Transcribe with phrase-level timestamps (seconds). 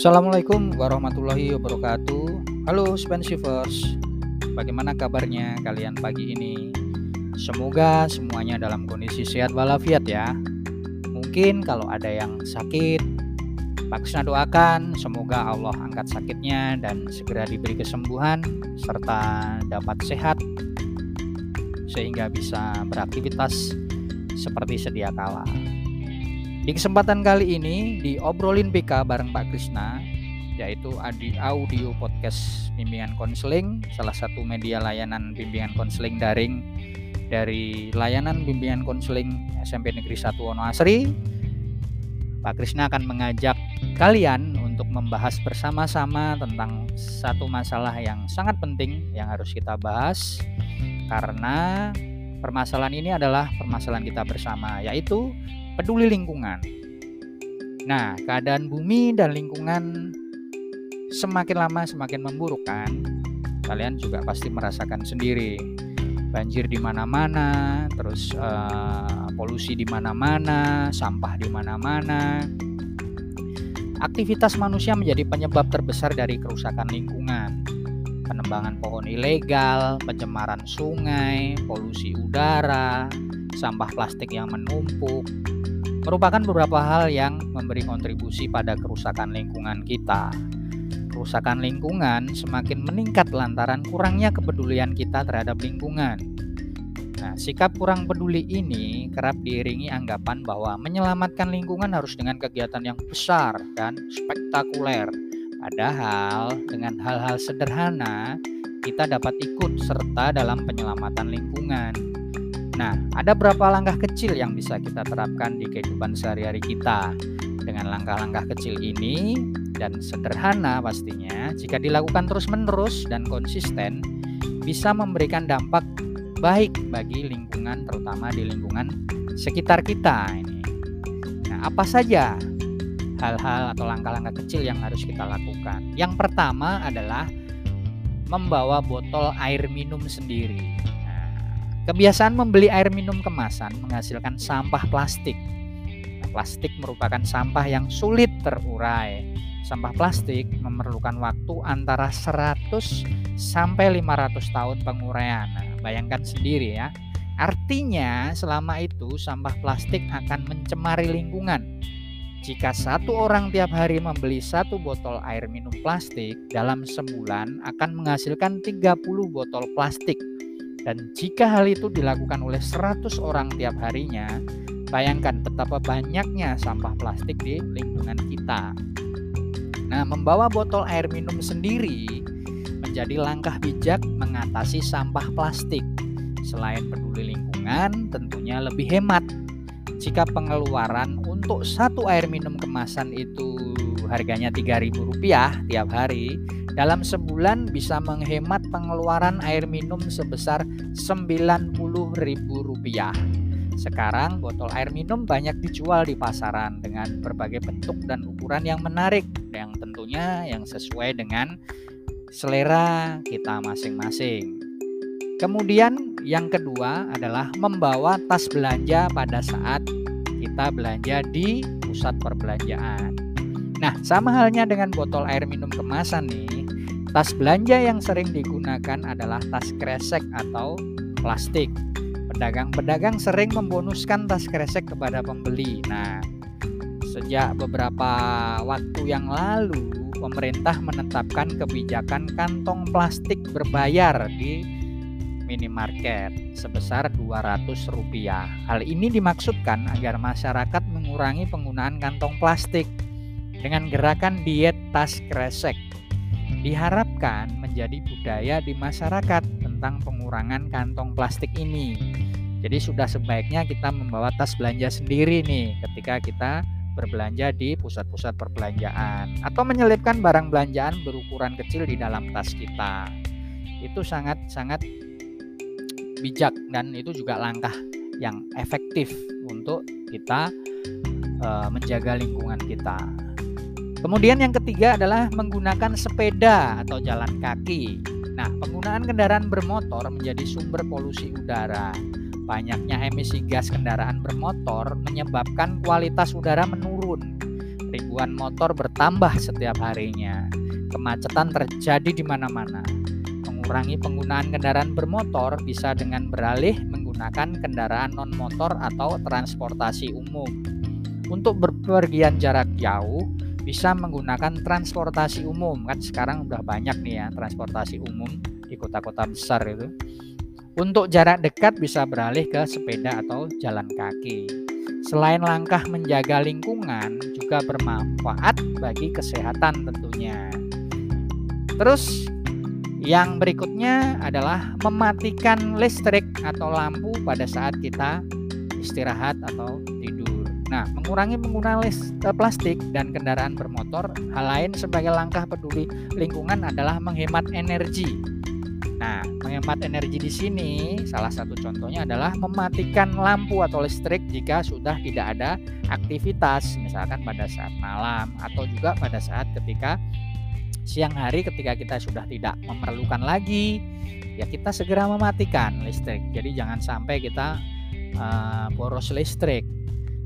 [0.00, 2.24] Assalamualaikum warahmatullahi wabarakatuh.
[2.64, 4.00] Halo Spensivers,
[4.56, 6.72] bagaimana kabarnya kalian pagi ini?
[7.36, 10.32] Semoga semuanya dalam kondisi sehat walafiat ya.
[11.04, 13.04] Mungkin kalau ada yang sakit,
[13.92, 18.40] bagusnya doakan semoga Allah angkat sakitnya dan segera diberi kesembuhan
[18.80, 19.20] serta
[19.68, 20.40] dapat sehat
[21.92, 23.76] sehingga bisa beraktivitas
[24.32, 25.44] seperti sedia kala.
[26.70, 29.98] Di kesempatan kali ini di obrolin PK bareng Pak Krisna
[30.54, 36.62] yaitu di audio podcast bimbingan konseling salah satu media layanan bimbingan konseling daring
[37.26, 41.10] dari layanan bimbingan konseling SMP Negeri 1 Wonoasri.
[42.38, 43.58] Pak Krisna akan mengajak
[43.98, 50.38] kalian untuk membahas bersama-sama tentang satu masalah yang sangat penting yang harus kita bahas
[51.10, 51.90] karena
[52.38, 55.34] permasalahan ini adalah permasalahan kita bersama yaitu
[55.78, 56.58] peduli lingkungan.
[57.86, 60.14] Nah, keadaan bumi dan lingkungan
[61.10, 62.90] semakin lama semakin memburuk kan?
[63.66, 65.58] Kalian juga pasti merasakan sendiri.
[66.30, 72.38] Banjir di mana-mana, terus uh, polusi di mana-mana, sampah di mana-mana.
[74.00, 77.66] Aktivitas manusia menjadi penyebab terbesar dari kerusakan lingkungan.
[78.24, 83.10] Penembangan pohon ilegal, pencemaran sungai, polusi udara,
[83.58, 85.26] sampah plastik yang menumpuk,
[86.04, 90.32] merupakan beberapa hal yang memberi kontribusi pada kerusakan lingkungan kita.
[91.10, 96.16] Kerusakan lingkungan semakin meningkat lantaran kurangnya kepedulian kita terhadap lingkungan.
[97.20, 102.96] Nah, sikap kurang peduli ini kerap diiringi anggapan bahwa menyelamatkan lingkungan harus dengan kegiatan yang
[102.96, 105.12] besar dan spektakuler.
[105.60, 108.40] Padahal dengan hal-hal sederhana
[108.80, 111.92] kita dapat ikut serta dalam penyelamatan lingkungan.
[112.80, 117.12] Nah, ada berapa langkah kecil yang bisa kita terapkan di kehidupan sehari-hari kita.
[117.60, 119.36] Dengan langkah-langkah kecil ini
[119.76, 124.00] dan sederhana pastinya, jika dilakukan terus-menerus dan konsisten,
[124.64, 125.84] bisa memberikan dampak
[126.40, 128.88] baik bagi lingkungan, terutama di lingkungan
[129.36, 130.64] sekitar kita ini.
[131.52, 132.32] Nah, apa saja
[133.20, 135.84] hal-hal atau langkah-langkah kecil yang harus kita lakukan?
[136.00, 137.28] Yang pertama adalah
[138.32, 140.80] membawa botol air minum sendiri.
[141.90, 145.34] Kebiasaan membeli air minum kemasan menghasilkan sampah plastik.
[146.22, 149.26] Nah, plastik merupakan sampah yang sulit terurai.
[149.66, 153.02] Sampah plastik memerlukan waktu antara 100
[153.34, 155.50] sampai 500 tahun penguraian.
[155.50, 156.94] Nah, bayangkan sendiri ya.
[157.42, 161.82] Artinya selama itu sampah plastik akan mencemari lingkungan.
[162.46, 168.62] Jika satu orang tiap hari membeli satu botol air minum plastik, dalam sebulan akan menghasilkan
[168.62, 168.94] 30
[169.34, 170.22] botol plastik
[170.84, 174.26] dan jika hal itu dilakukan oleh 100 orang tiap harinya,
[174.88, 178.72] bayangkan betapa banyaknya sampah plastik di lingkungan kita.
[179.90, 182.22] Nah, membawa botol air minum sendiri
[182.80, 185.84] menjadi langkah bijak mengatasi sampah plastik.
[186.46, 189.22] Selain peduli lingkungan, tentunya lebih hemat.
[190.00, 193.76] Jika pengeluaran untuk satu air minum kemasan itu
[194.08, 194.96] harganya Rp3.000
[195.68, 196.40] tiap hari,
[196.74, 200.62] dalam sebulan bisa menghemat pengeluaran air minum sebesar
[200.94, 203.10] Rp90.000.
[203.80, 209.24] Sekarang botol air minum banyak dijual di pasaran dengan berbagai bentuk dan ukuran yang menarik
[209.54, 211.56] yang tentunya yang sesuai dengan
[212.28, 214.60] selera kita masing-masing.
[215.40, 219.80] Kemudian yang kedua adalah membawa tas belanja pada saat
[220.36, 223.16] kita belanja di pusat perbelanjaan.
[223.80, 226.59] Nah, sama halnya dengan botol air minum kemasan nih,
[227.10, 230.78] Tas belanja yang sering digunakan adalah tas kresek atau
[231.18, 231.66] plastik.
[232.30, 235.82] Pedagang-pedagang sering membonuskan tas kresek kepada pembeli.
[235.90, 236.22] Nah,
[237.10, 238.14] sejak beberapa
[238.62, 239.90] waktu yang lalu,
[240.22, 244.62] pemerintah menetapkan kebijakan kantong plastik berbayar di
[245.50, 247.90] minimarket sebesar Rp200.
[248.70, 252.86] Hal ini dimaksudkan agar masyarakat mengurangi penggunaan kantong plastik
[253.50, 255.89] dengan gerakan diet tas kresek
[256.60, 261.96] diharapkan menjadi budaya di masyarakat tentang pengurangan kantong plastik ini.
[262.60, 266.52] Jadi sudah sebaiknya kita membawa tas belanja sendiri nih ketika kita
[266.92, 273.08] berbelanja di pusat-pusat perbelanjaan atau menyelipkan barang belanjaan berukuran kecil di dalam tas kita.
[273.80, 274.84] Itu sangat-sangat
[276.20, 277.72] bijak dan itu juga langkah
[278.20, 279.08] yang efektif
[279.48, 279.80] untuk
[280.12, 280.52] kita
[281.40, 283.00] uh, menjaga lingkungan kita.
[284.00, 288.00] Kemudian yang ketiga adalah menggunakan sepeda atau jalan kaki.
[288.32, 291.92] Nah, penggunaan kendaraan bermotor menjadi sumber polusi udara.
[292.48, 297.36] Banyaknya emisi gas kendaraan bermotor menyebabkan kualitas udara menurun.
[297.90, 300.46] ribuan motor bertambah setiap harinya.
[300.94, 302.86] Kemacetan terjadi di mana-mana.
[303.50, 310.46] Mengurangi penggunaan kendaraan bermotor bisa dengan beralih menggunakan kendaraan non-motor atau transportasi umum.
[311.30, 313.26] Untuk berpergian jarak jauh,
[313.64, 315.86] bisa menggunakan transportasi umum.
[315.88, 318.28] Kan sekarang udah banyak nih ya transportasi umum
[318.66, 319.88] di kota-kota besar itu.
[320.78, 324.46] Untuk jarak dekat bisa beralih ke sepeda atau jalan kaki.
[325.08, 330.48] Selain langkah menjaga lingkungan juga bermanfaat bagi kesehatan tentunya.
[331.80, 332.28] Terus
[333.00, 338.20] yang berikutnya adalah mematikan listrik atau lampu pada saat kita
[338.76, 340.19] istirahat atau tidur
[340.70, 347.02] Nah, mengurangi penggunaan eh, plastik dan kendaraan bermotor, hal lain sebagai langkah peduli lingkungan adalah
[347.02, 348.06] menghemat energi.
[349.02, 350.70] Nah, menghemat energi di sini
[351.10, 355.58] salah satu contohnya adalah mematikan lampu atau listrik jika sudah tidak ada
[355.90, 359.98] aktivitas, misalkan pada saat malam atau juga pada saat ketika
[360.86, 363.82] siang hari ketika kita sudah tidak memerlukan lagi,
[364.38, 366.22] ya kita segera mematikan listrik.
[366.30, 367.58] Jadi jangan sampai kita
[368.20, 369.66] uh, boros listrik.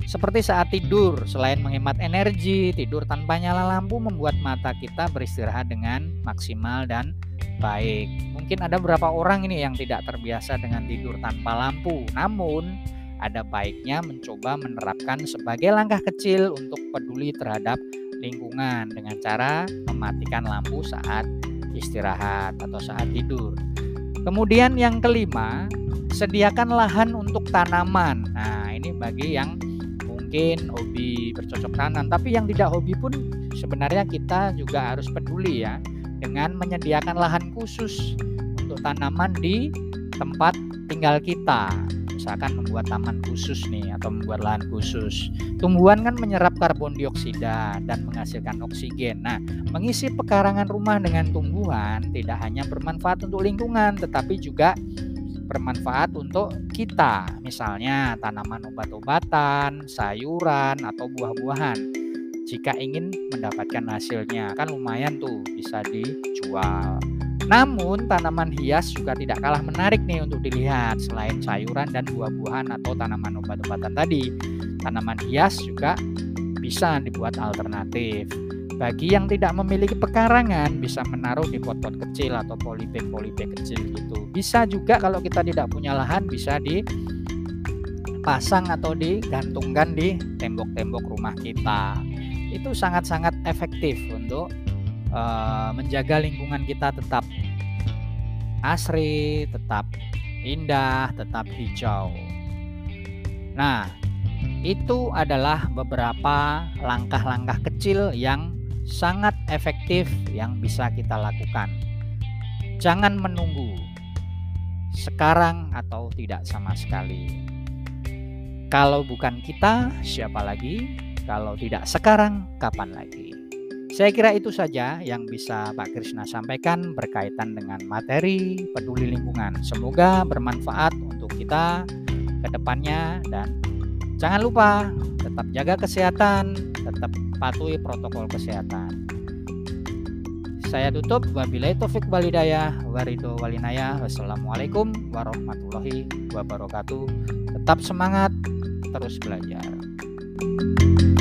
[0.04, 6.12] Seperti saat tidur, selain menghemat energi, tidur tanpa nyala lampu membuat mata kita beristirahat dengan
[6.22, 7.16] maksimal dan
[7.58, 8.12] baik.
[8.36, 12.76] Mungkin ada beberapa orang ini yang tidak terbiasa dengan tidur tanpa lampu, namun
[13.24, 17.80] ada baiknya mencoba menerapkan sebagai langkah kecil untuk peduli terhadap
[18.20, 21.24] lingkungan dengan cara mematikan lampu saat
[21.72, 23.56] istirahat atau saat tidur.
[24.24, 25.68] Kemudian yang kelima,
[26.12, 28.28] sediakan lahan untuk tanaman.
[28.32, 29.60] Nah, ini bagi yang
[30.34, 32.10] mungkin hobi bercocok tanam.
[32.10, 33.14] Tapi yang tidak hobi pun
[33.54, 35.78] sebenarnya kita juga harus peduli ya
[36.18, 38.18] dengan menyediakan lahan khusus
[38.58, 39.70] untuk tanaman di
[40.18, 40.58] tempat
[40.90, 41.70] tinggal kita.
[42.10, 45.30] Misalkan membuat taman khusus nih atau membuat lahan khusus.
[45.62, 49.22] Tumbuhan kan menyerap karbon dioksida dan menghasilkan oksigen.
[49.22, 49.38] Nah
[49.70, 54.74] mengisi pekarangan rumah dengan tumbuhan tidak hanya bermanfaat untuk lingkungan tetapi juga
[55.46, 61.78] bermanfaat untuk kita, misalnya tanaman obat-obatan, sayuran, atau buah-buahan.
[62.44, 67.00] Jika ingin mendapatkan hasilnya, kan lumayan tuh bisa dijual.
[67.44, 72.92] Namun tanaman hias juga tidak kalah menarik nih untuk dilihat selain sayuran dan buah-buahan atau
[72.96, 74.32] tanaman obat-obatan tadi.
[74.80, 75.96] Tanaman hias juga
[76.60, 78.43] bisa dibuat alternatif.
[78.74, 84.26] Bagi yang tidak memiliki pekarangan bisa menaruh di pot-pot kecil atau polybag-polybag kecil gitu.
[84.34, 92.02] Bisa juga kalau kita tidak punya lahan bisa dipasang atau digantungkan di tembok-tembok rumah kita.
[92.50, 94.50] Itu sangat-sangat efektif untuk
[95.14, 97.22] uh, menjaga lingkungan kita tetap
[98.66, 99.86] asri, tetap
[100.42, 102.10] indah, tetap hijau.
[103.54, 103.86] Nah,
[104.64, 108.53] itu adalah beberapa langkah-langkah kecil yang
[108.84, 111.72] sangat efektif yang bisa kita lakukan.
[112.78, 113.76] Jangan menunggu
[114.94, 117.26] sekarang atau tidak sama sekali.
[118.68, 121.00] Kalau bukan kita, siapa lagi?
[121.24, 123.34] Kalau tidak sekarang, kapan lagi?
[123.94, 129.62] Saya kira itu saja yang bisa Pak Krishna sampaikan berkaitan dengan materi peduli lingkungan.
[129.62, 131.86] Semoga bermanfaat untuk kita
[132.42, 133.62] ke depannya dan
[134.18, 134.90] jangan lupa
[135.22, 139.06] tetap jaga kesehatan, tetap patuhi protokol kesehatan.
[140.72, 143.94] Saya tutup wabillahi taufik walidayah warido walinaya.
[144.02, 147.06] Wassalamualaikum warahmatullahi wabarakatuh.
[147.54, 148.34] Tetap semangat,
[148.90, 149.62] terus belajar.
[150.34, 151.13] thank you